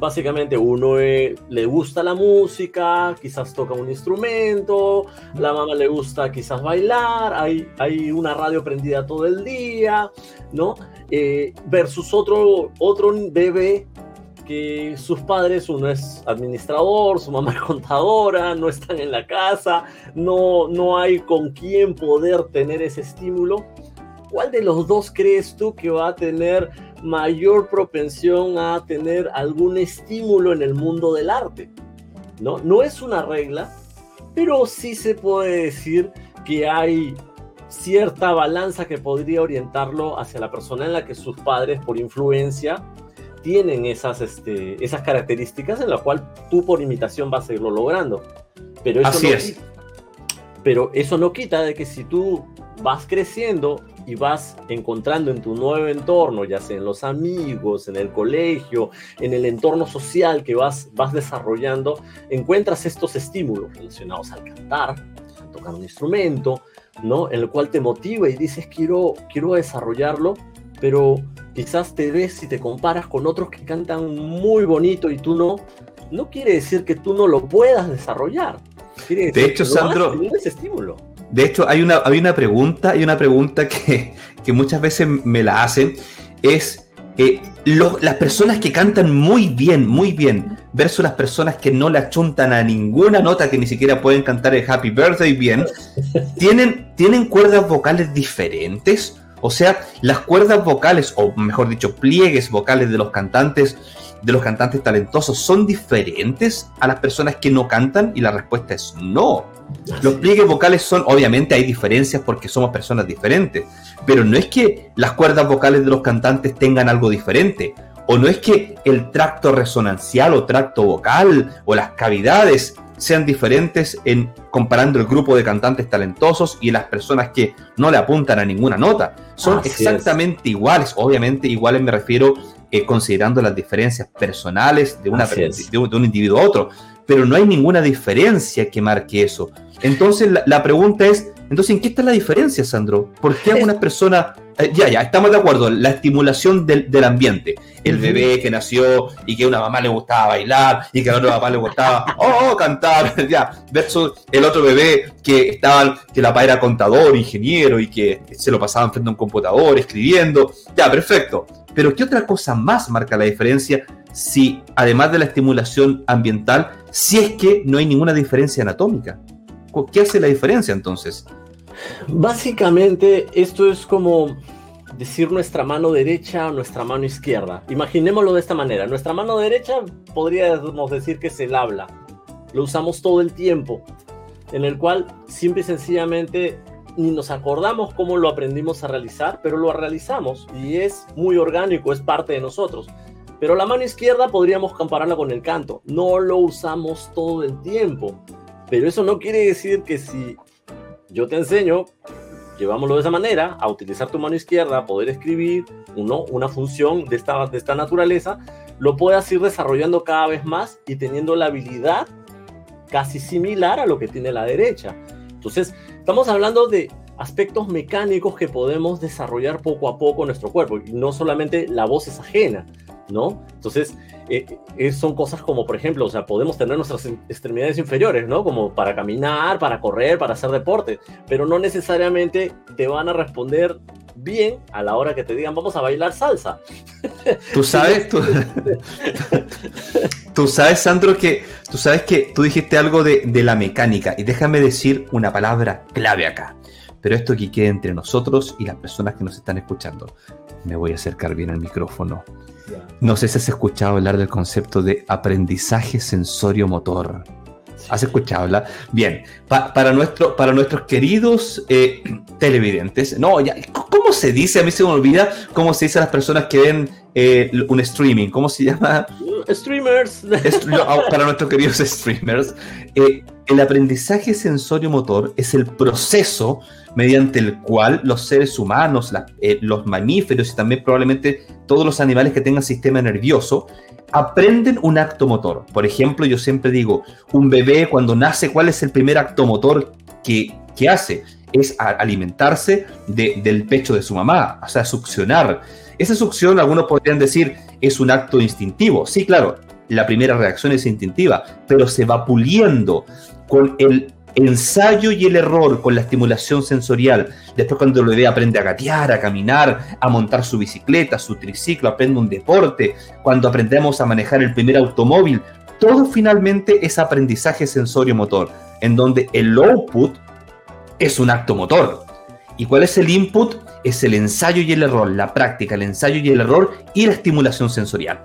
básicamente 0.00 0.56
uno 0.56 0.98
eh, 0.98 1.34
le 1.50 1.66
gusta 1.66 2.02
la 2.02 2.14
música, 2.14 3.14
quizás 3.20 3.52
toca 3.52 3.74
un 3.74 3.90
instrumento, 3.90 5.04
la 5.38 5.52
mamá 5.52 5.74
le 5.74 5.86
gusta 5.86 6.32
quizás 6.32 6.62
bailar, 6.62 7.34
hay, 7.78 8.10
una 8.10 8.32
radio 8.32 8.64
prendida 8.64 9.06
todo 9.06 9.26
el 9.26 9.44
día, 9.44 10.10
¿no? 10.52 10.74
Eh, 11.10 11.52
versus 11.66 12.14
otro, 12.14 12.72
otro 12.78 13.12
bebé 13.30 13.86
sus 14.96 15.20
padres, 15.20 15.68
uno 15.68 15.88
es 15.88 16.22
administrador, 16.26 17.20
su 17.20 17.30
mamá 17.30 17.52
es 17.54 17.60
contadora, 17.60 18.54
no 18.54 18.68
están 18.68 18.98
en 18.98 19.10
la 19.10 19.26
casa, 19.26 19.84
no, 20.14 20.68
no 20.68 20.98
hay 20.98 21.20
con 21.20 21.50
quién 21.50 21.94
poder 21.94 22.44
tener 22.44 22.82
ese 22.82 23.02
estímulo. 23.02 23.64
¿Cuál 24.30 24.50
de 24.50 24.62
los 24.62 24.86
dos 24.86 25.10
crees 25.12 25.56
tú 25.56 25.74
que 25.74 25.90
va 25.90 26.08
a 26.08 26.16
tener 26.16 26.70
mayor 27.02 27.68
propensión 27.68 28.58
a 28.58 28.84
tener 28.86 29.28
algún 29.34 29.76
estímulo 29.76 30.52
en 30.52 30.62
el 30.62 30.74
mundo 30.74 31.12
del 31.12 31.30
arte? 31.30 31.70
No, 32.40 32.58
no 32.58 32.82
es 32.82 33.02
una 33.02 33.22
regla, 33.22 33.74
pero 34.34 34.66
sí 34.66 34.94
se 34.94 35.14
puede 35.14 35.64
decir 35.64 36.12
que 36.44 36.68
hay 36.68 37.14
cierta 37.68 38.32
balanza 38.32 38.86
que 38.86 38.98
podría 38.98 39.42
orientarlo 39.42 40.18
hacia 40.18 40.40
la 40.40 40.50
persona 40.50 40.86
en 40.86 40.92
la 40.92 41.04
que 41.04 41.14
sus 41.14 41.36
padres, 41.36 41.80
por 41.84 41.98
influencia, 41.98 42.82
tienen 43.42 43.86
esas, 43.86 44.20
este, 44.20 44.82
esas 44.84 45.02
características 45.02 45.80
en 45.80 45.90
la 45.90 45.98
cual 45.98 46.32
tú 46.50 46.64
por 46.64 46.80
imitación 46.80 47.30
vas 47.30 47.48
a 47.50 47.54
irlo 47.54 47.70
logrando. 47.70 48.22
Pero 48.82 49.00
eso 49.00 49.10
Así 49.10 49.28
no 49.28 49.34
es. 49.34 49.44
Quita, 49.52 49.70
pero 50.62 50.90
eso 50.92 51.16
no 51.16 51.32
quita 51.32 51.62
de 51.62 51.74
que 51.74 51.86
si 51.86 52.04
tú 52.04 52.44
vas 52.82 53.06
creciendo 53.06 53.82
y 54.06 54.14
vas 54.14 54.56
encontrando 54.68 55.30
en 55.30 55.40
tu 55.40 55.54
nuevo 55.54 55.86
entorno, 55.86 56.44
ya 56.44 56.60
sea 56.60 56.76
en 56.76 56.84
los 56.84 57.04
amigos, 57.04 57.88
en 57.88 57.96
el 57.96 58.10
colegio, 58.10 58.90
en 59.18 59.32
el 59.32 59.44
entorno 59.46 59.86
social 59.86 60.42
que 60.42 60.54
vas, 60.54 60.90
vas 60.94 61.12
desarrollando, 61.12 62.02
encuentras 62.28 62.86
estos 62.86 63.16
estímulos 63.16 63.74
relacionados 63.74 64.32
al 64.32 64.44
cantar, 64.44 64.90
a 65.40 65.52
tocar 65.52 65.74
un 65.74 65.82
instrumento, 65.82 66.62
¿no? 67.02 67.30
En 67.30 67.40
el 67.40 67.50
cual 67.50 67.70
te 67.70 67.80
motiva 67.80 68.28
y 68.28 68.36
dices, 68.36 68.66
quiero, 68.66 69.14
quiero 69.32 69.54
desarrollarlo, 69.54 70.34
pero 70.80 71.16
quizás 71.54 71.94
te 71.94 72.10
ves 72.10 72.42
y 72.42 72.46
te 72.46 72.58
comparas 72.58 73.06
con 73.06 73.26
otros 73.26 73.50
que 73.50 73.64
cantan 73.64 74.14
muy 74.14 74.64
bonito 74.64 75.10
y 75.10 75.18
tú 75.18 75.34
no, 75.34 75.56
no 76.10 76.30
quiere 76.30 76.54
decir 76.54 76.84
que 76.84 76.94
tú 76.94 77.14
no 77.14 77.26
lo 77.26 77.46
puedas 77.46 77.88
desarrollar. 77.88 78.58
de 79.08 79.44
hecho, 79.44 79.64
Sandro, 79.64 80.20
estímulo. 80.44 80.96
De 81.30 81.44
hecho, 81.44 81.68
hay 81.68 81.82
una, 81.82 82.02
hay 82.04 82.18
una 82.18 82.34
pregunta, 82.34 82.90
hay 82.90 83.04
una 83.04 83.16
pregunta 83.16 83.68
que, 83.68 84.14
muchas 84.52 84.80
veces 84.80 85.06
me 85.06 85.44
la 85.44 85.62
hacen, 85.62 85.94
es 86.42 86.88
eh, 87.16 87.40
las 87.64 88.14
personas 88.16 88.58
que 88.58 88.72
cantan 88.72 89.14
muy 89.14 89.48
bien, 89.48 89.86
muy 89.86 90.12
bien, 90.12 90.58
versus 90.72 91.04
las 91.04 91.12
personas 91.12 91.56
que 91.56 91.70
no 91.70 91.88
le 91.88 91.98
achuntan 91.98 92.52
a 92.52 92.64
ninguna 92.64 93.20
nota, 93.20 93.48
que 93.48 93.58
ni 93.58 93.66
siquiera 93.66 94.00
pueden 94.00 94.22
cantar 94.22 94.56
el 94.56 94.68
Happy 94.68 94.90
Birthday 94.90 95.34
bien, 95.34 95.64
tienen, 96.38 96.92
tienen 96.96 97.26
cuerdas 97.26 97.68
vocales 97.68 98.12
diferentes. 98.12 99.20
O 99.40 99.50
sea, 99.50 99.80
las 100.02 100.20
cuerdas 100.20 100.64
vocales, 100.64 101.14
o 101.16 101.32
mejor 101.36 101.68
dicho, 101.68 101.94
pliegues 101.94 102.50
vocales 102.50 102.90
de 102.90 102.98
los 102.98 103.10
cantantes, 103.10 103.76
de 104.22 104.32
los 104.32 104.42
cantantes 104.42 104.82
talentosos, 104.82 105.38
son 105.38 105.66
diferentes 105.66 106.68
a 106.78 106.86
las 106.86 107.00
personas 107.00 107.36
que 107.36 107.50
no 107.50 107.66
cantan, 107.68 108.12
y 108.14 108.20
la 108.20 108.30
respuesta 108.30 108.74
es 108.74 108.94
no. 109.00 109.46
Los 110.02 110.14
pliegues 110.14 110.46
vocales 110.46 110.82
son, 110.82 111.04
obviamente 111.06 111.54
hay 111.54 111.64
diferencias 111.64 112.22
porque 112.24 112.48
somos 112.48 112.70
personas 112.70 113.06
diferentes, 113.06 113.64
pero 114.04 114.24
no 114.24 114.36
es 114.36 114.46
que 114.46 114.90
las 114.96 115.12
cuerdas 115.12 115.48
vocales 115.48 115.84
de 115.84 115.90
los 115.90 116.02
cantantes 116.02 116.54
tengan 116.54 116.88
algo 116.88 117.08
diferente, 117.08 117.74
o 118.06 118.18
no 118.18 118.26
es 118.26 118.38
que 118.38 118.74
el 118.84 119.10
tracto 119.10 119.52
resonancial 119.52 120.34
o 120.34 120.44
tracto 120.44 120.82
vocal 120.82 121.62
o 121.64 121.74
las 121.74 121.92
cavidades 121.92 122.74
sean 123.00 123.26
diferentes 123.26 123.98
en 124.04 124.32
comparando 124.50 125.00
el 125.00 125.06
grupo 125.06 125.34
de 125.34 125.42
cantantes 125.42 125.88
talentosos 125.90 126.58
y 126.60 126.70
las 126.70 126.84
personas 126.84 127.30
que 127.30 127.54
no 127.76 127.90
le 127.90 127.96
apuntan 127.96 128.38
a 128.38 128.44
ninguna 128.44 128.76
nota. 128.76 129.16
Son 129.34 129.60
exactamente 129.64 130.50
iguales, 130.50 130.92
obviamente 130.96 131.48
iguales 131.48 131.82
me 131.82 131.90
refiero 131.90 132.34
eh, 132.70 132.84
considerando 132.84 133.42
las 133.42 133.56
diferencias 133.56 134.08
personales 134.08 135.02
de, 135.02 135.10
una, 135.10 135.26
de 135.26 135.78
un 135.78 136.04
individuo 136.04 136.38
a 136.38 136.42
otro 136.44 136.68
pero 137.10 137.26
no 137.26 137.34
hay 137.34 137.44
ninguna 137.44 137.82
diferencia 137.82 138.70
que 138.70 138.80
marque 138.80 139.24
eso. 139.24 139.50
Entonces 139.82 140.30
la, 140.46 140.62
pregunta 140.62 141.08
es, 141.08 141.32
entonces, 141.50 141.74
¿en 141.74 141.80
qué 141.80 141.88
está 141.88 142.04
la 142.04 142.12
diferencia, 142.12 142.64
Sandro? 142.64 143.12
¿Por 143.20 143.36
qué 143.36 143.50
algunas 143.50 143.76
personas... 143.76 144.38
Eh, 144.56 144.70
ya, 144.72 144.88
ya, 144.88 145.00
estamos 145.02 145.32
de 145.32 145.38
acuerdo, 145.38 145.68
la 145.68 145.90
estimulación 145.90 146.64
del, 146.64 147.04
ambiente. 147.04 147.56
El 147.82 147.98
bebé 147.98 148.40
que 148.40 148.52
nació 148.52 149.08
y 149.26 149.36
que 149.36 149.44
a 149.44 149.48
una 149.48 149.58
mamá 149.58 149.80
le 149.80 149.88
gustaba 149.88 150.28
bailar 150.28 150.86
y 150.92 151.02
que 151.02 151.10
a 151.10 151.16
otra 151.16 151.30
mamá 151.30 151.50
le 151.50 151.56
gustaba, 151.56 152.06
oh, 152.18 152.52
oh, 152.52 152.56
cantar, 152.56 153.26
ya, 153.28 153.64
versus 153.72 154.12
el 154.30 154.44
otro 154.44 154.62
bebé 154.62 155.12
que 155.24 155.48
estaba, 155.48 156.00
que 156.14 156.22
la 156.22 156.28
papá 156.28 156.44
era 156.44 156.60
contador, 156.60 157.16
ingeniero 157.16 157.80
y 157.80 157.88
que 157.88 158.22
se 158.30 158.52
lo 158.52 158.60
pasaban 158.60 158.92
frente 158.92 159.08
a 159.08 159.10
un 159.10 159.16
computador, 159.16 159.76
escribiendo. 159.76 160.52
Ya, 160.76 160.88
perfecto. 160.88 161.48
Pero 161.74 161.94
¿qué 161.96 162.04
otra 162.04 162.26
cosa 162.26 162.54
más 162.54 162.88
marca 162.90 163.16
la 163.16 163.24
diferencia 163.24 163.84
si, 164.12 164.62
además 164.76 165.10
de 165.10 165.18
la 165.18 165.24
estimulación 165.24 166.04
ambiental, 166.06 166.70
si 166.90 167.18
es 167.18 167.32
que 167.32 167.62
no 167.64 167.78
hay 167.78 167.86
ninguna 167.86 168.12
diferencia 168.12 168.62
anatómica. 168.62 169.18
¿Qué 169.92 170.00
hace 170.00 170.18
la 170.18 170.26
diferencia 170.26 170.72
entonces? 170.72 171.24
Básicamente 172.08 173.26
esto 173.34 173.70
es 173.70 173.86
como 173.86 174.36
decir 174.96 175.30
nuestra 175.30 175.64
mano 175.64 175.92
derecha 175.92 176.48
o 176.48 176.52
nuestra 176.52 176.84
mano 176.84 177.04
izquierda. 177.04 177.62
Imaginémoslo 177.68 178.34
de 178.34 178.40
esta 178.40 178.54
manera. 178.54 178.86
Nuestra 178.86 179.12
mano 179.12 179.38
derecha 179.38 179.80
podríamos 180.14 180.90
decir 180.90 181.18
que 181.18 181.28
es 181.28 181.40
el 181.40 181.54
habla. 181.54 181.86
Lo 182.52 182.64
usamos 182.64 183.00
todo 183.02 183.20
el 183.20 183.32
tiempo. 183.32 183.82
En 184.52 184.64
el 184.64 184.78
cual 184.78 185.06
simple 185.28 185.60
y 185.60 185.64
sencillamente 185.64 186.58
ni 186.96 187.12
nos 187.12 187.30
acordamos 187.30 187.94
cómo 187.94 188.16
lo 188.16 188.28
aprendimos 188.28 188.82
a 188.82 188.88
realizar, 188.88 189.40
pero 189.42 189.56
lo 189.56 189.72
realizamos 189.72 190.48
y 190.60 190.76
es 190.76 191.06
muy 191.14 191.36
orgánico, 191.36 191.92
es 191.92 192.00
parte 192.00 192.32
de 192.32 192.40
nosotros. 192.40 192.88
Pero 193.38 193.54
la 193.54 193.64
mano 193.64 193.84
izquierda 193.84 194.28
podríamos 194.28 194.74
compararla 194.74 195.16
con 195.16 195.30
el 195.30 195.40
canto. 195.40 195.80
No 195.84 196.18
lo 196.18 196.36
usamos 196.36 197.10
todo 197.14 197.42
el 197.42 197.60
tiempo. 197.62 198.22
Pero 198.68 198.86
eso 198.86 199.02
no 199.02 199.18
quiere 199.18 199.46
decir 199.46 199.82
que 199.82 199.98
si 199.98 200.36
yo 201.12 201.28
te 201.28 201.36
enseño, 201.36 201.86
llevámoslo 202.58 202.94
de 202.94 203.00
esa 203.00 203.10
manera, 203.10 203.56
a 203.60 203.68
utilizar 203.68 204.10
tu 204.10 204.18
mano 204.18 204.34
izquierda, 204.34 204.86
poder 204.86 205.08
escribir 205.08 205.64
una 205.96 206.48
función 206.48 207.04
de 207.06 207.16
esta, 207.16 207.46
de 207.46 207.58
esta 207.58 207.74
naturaleza, 207.74 208.38
lo 208.78 208.96
puedas 208.96 209.30
ir 209.32 209.40
desarrollando 209.40 210.04
cada 210.04 210.26
vez 210.28 210.44
más 210.44 210.80
y 210.86 210.96
teniendo 210.96 211.36
la 211.36 211.46
habilidad 211.46 212.06
casi 212.90 213.20
similar 213.20 213.78
a 213.80 213.86
lo 213.86 213.98
que 213.98 214.08
tiene 214.08 214.32
la 214.32 214.44
derecha. 214.44 214.96
Entonces, 215.30 215.74
estamos 215.98 216.28
hablando 216.28 216.66
de 216.66 216.90
aspectos 217.20 217.68
mecánicos 217.68 218.34
que 218.34 218.48
podemos 218.48 219.00
desarrollar 219.00 219.60
poco 219.60 219.88
a 219.88 219.98
poco 219.98 220.24
nuestro 220.24 220.50
cuerpo. 220.50 220.78
Y 220.78 220.92
no 220.92 221.12
solamente 221.12 221.68
la 221.68 221.84
voz 221.84 222.08
es 222.08 222.18
ajena, 222.18 222.66
¿no? 223.10 223.44
Entonces, 223.54 223.94
eh, 224.28 224.58
eh, 224.76 224.92
son 224.92 225.14
cosas 225.14 225.42
como, 225.42 225.66
por 225.66 225.76
ejemplo, 225.76 226.06
o 226.06 226.08
sea, 226.08 226.26
podemos 226.26 226.56
tener 226.56 226.76
nuestras 226.76 227.06
extremidades 227.28 227.78
inferiores, 227.78 228.28
¿no? 228.28 228.44
Como 228.44 228.74
para 228.74 228.94
caminar, 228.94 229.58
para 229.58 229.80
correr, 229.80 230.18
para 230.18 230.34
hacer 230.34 230.50
deporte, 230.50 231.00
pero 231.26 231.46
no 231.46 231.58
necesariamente 231.58 232.52
te 232.76 232.86
van 232.86 233.08
a 233.08 233.12
responder 233.12 233.80
bien 234.14 234.58
a 234.72 234.82
la 234.82 234.96
hora 234.96 235.14
que 235.14 235.24
te 235.24 235.34
digan 235.34 235.54
vamos 235.54 235.76
a 235.76 235.80
bailar 235.80 236.12
salsa. 236.12 236.60
Tú 237.54 237.64
sabes, 237.64 238.08
tú, 240.34 240.46
sabes, 240.46 240.80
Sandro, 240.80 241.16
que 241.16 241.44
tú 241.70 241.78
sabes 241.78 242.02
que 242.02 242.32
tú 242.34 242.42
dijiste 242.42 242.78
algo 242.78 243.02
de, 243.02 243.22
de 243.24 243.42
la 243.42 243.56
mecánica 243.56 244.14
y 244.16 244.24
déjame 244.24 244.60
decir 244.60 245.06
una 245.12 245.32
palabra 245.32 245.84
clave 245.92 246.26
acá. 246.26 246.56
Pero 247.00 247.14
esto 247.14 247.32
aquí 247.32 247.48
quede 247.48 247.68
entre 247.68 247.94
nosotros 247.94 248.56
y 248.58 248.66
las 248.66 248.76
personas 248.76 249.14
que 249.14 249.24
nos 249.24 249.36
están 249.36 249.58
escuchando. 249.58 250.14
Me 250.64 250.76
voy 250.76 250.92
a 250.92 250.96
acercar 250.96 251.34
bien 251.34 251.50
al 251.50 251.60
micrófono. 251.60 252.22
No 253.00 253.16
sé 253.16 253.28
si 253.28 253.38
has 253.38 253.48
escuchado 253.48 253.96
hablar 253.96 254.16
del 254.16 254.28
concepto 254.28 254.82
de 254.82 255.04
aprendizaje 255.08 256.00
sensorio-motor. 256.00 257.24
¿Has 257.88 258.02
escuchado 258.02 258.42
hablar? 258.44 258.66
Bien, 258.92 259.24
para, 259.48 259.92
nuestro, 259.92 260.36
para 260.36 260.52
nuestros 260.52 260.82
queridos 260.82 261.64
eh, 261.68 262.02
televidentes, 262.38 263.18
no, 263.18 263.40
ya, 263.40 263.56
¿cómo 263.72 264.12
se 264.12 264.32
dice? 264.32 264.60
A 264.60 264.62
mí 264.62 264.70
se 264.70 264.84
me 264.84 264.90
olvida 264.90 265.32
cómo 265.52 265.72
se 265.72 265.86
dice 265.86 265.98
a 265.98 266.02
las 266.02 266.10
personas 266.10 266.44
que 266.44 266.58
ven 266.60 266.90
eh, 267.14 267.50
un 267.68 267.80
streaming. 267.80 268.28
¿Cómo 268.28 268.48
se 268.48 268.64
llama? 268.64 269.06
Streamers. 269.48 270.24
Ah, 270.86 271.00
para 271.10 271.24
nuestros 271.24 271.48
queridos 271.48 271.78
streamers. 271.78 272.54
Eh, 272.94 273.24
el 273.50 273.60
aprendizaje 273.60 274.32
sensorio-motor 274.32 275.34
es 275.36 275.54
el 275.54 275.66
proceso 275.66 276.60
mediante 276.94 277.40
el 277.40 277.58
cual 277.58 278.00
los 278.04 278.26
seres 278.26 278.56
humanos, 278.60 279.12
eh, 279.40 279.58
los 279.60 279.86
mamíferos 279.86 280.52
y 280.52 280.56
también 280.56 280.84
probablemente 280.84 281.46
todos 281.66 281.84
los 281.84 282.00
animales 282.00 282.32
que 282.32 282.40
tengan 282.40 282.62
sistema 282.62 283.02
nervioso 283.02 283.66
aprenden 284.12 284.78
un 284.82 284.98
acto 284.98 285.26
motor. 285.26 285.66
Por 285.72 285.84
ejemplo, 285.84 286.26
yo 286.26 286.38
siempre 286.38 286.70
digo, 286.70 287.02
un 287.32 287.50
bebé 287.50 287.88
cuando 287.88 288.14
nace, 288.14 288.52
¿cuál 288.52 288.68
es 288.68 288.82
el 288.84 288.90
primer 288.90 289.18
acto 289.18 289.44
motor 289.46 289.92
que, 290.22 290.54
hace? 290.88 291.24
Es 291.52 291.74
alimentarse 291.78 292.86
del 293.08 293.66
pecho 293.66 293.94
de 293.94 294.02
su 294.02 294.14
mamá, 294.14 294.60
o 294.62 294.68
sea, 294.68 294.84
succionar. 294.84 295.62
Esa 295.98 296.14
succión, 296.14 296.58
algunos 296.60 296.84
podrían 296.84 297.18
decir, 297.18 297.56
es 297.80 297.98
un 297.98 298.10
acto 298.10 298.40
instintivo. 298.40 299.06
Sí, 299.06 299.26
claro, 299.26 299.56
la 299.90 300.06
primera 300.06 300.36
reacción 300.36 300.72
es 300.72 300.86
instintiva, 300.86 301.44
pero 301.66 301.86
se 301.86 302.04
va 302.04 302.24
puliendo 302.24 303.04
con 303.50 303.74
el 303.78 304.14
ensayo 304.34 305.10
y 305.10 305.26
el 305.26 305.36
error 305.36 305.82
con 305.82 305.94
la 305.94 306.00
estimulación 306.02 306.62
sensorial. 306.62 307.28
Después 307.56 307.78
cuando 307.78 308.00
el 308.00 308.06
bebé 308.06 308.26
aprende 308.26 308.58
a 308.58 308.62
gatear, 308.62 309.12
a 309.12 309.20
caminar, 309.20 309.98
a 310.00 310.08
montar 310.08 310.44
su 310.44 310.56
bicicleta, 310.56 311.18
su 311.18 311.36
triciclo, 311.36 311.88
aprende 311.88 312.18
un 312.18 312.28
deporte, 312.28 312.94
cuando 313.22 313.48
aprendemos 313.48 314.00
a 314.00 314.06
manejar 314.06 314.42
el 314.42 314.54
primer 314.54 314.76
automóvil, 314.76 315.42
todo 315.78 316.06
finalmente 316.06 316.84
es 316.84 316.98
aprendizaje 316.98 317.66
sensorio-motor, 317.66 318.50
en 318.80 318.96
donde 318.96 319.28
el 319.32 319.56
output 319.58 320.16
es 320.98 321.18
un 321.18 321.30
acto 321.30 321.54
motor. 321.54 322.04
¿Y 322.56 322.66
cuál 322.66 322.82
es 322.82 322.98
el 322.98 323.08
input? 323.08 323.56
Es 323.82 324.04
el 324.04 324.12
ensayo 324.12 324.60
y 324.60 324.72
el 324.72 324.82
error, 324.82 325.10
la 325.10 325.32
práctica, 325.32 325.74
el 325.74 325.82
ensayo 325.82 326.16
y 326.16 326.28
el 326.28 326.42
error 326.42 326.74
y 326.94 327.06
la 327.06 327.12
estimulación 327.12 327.70
sensorial. 327.70 328.22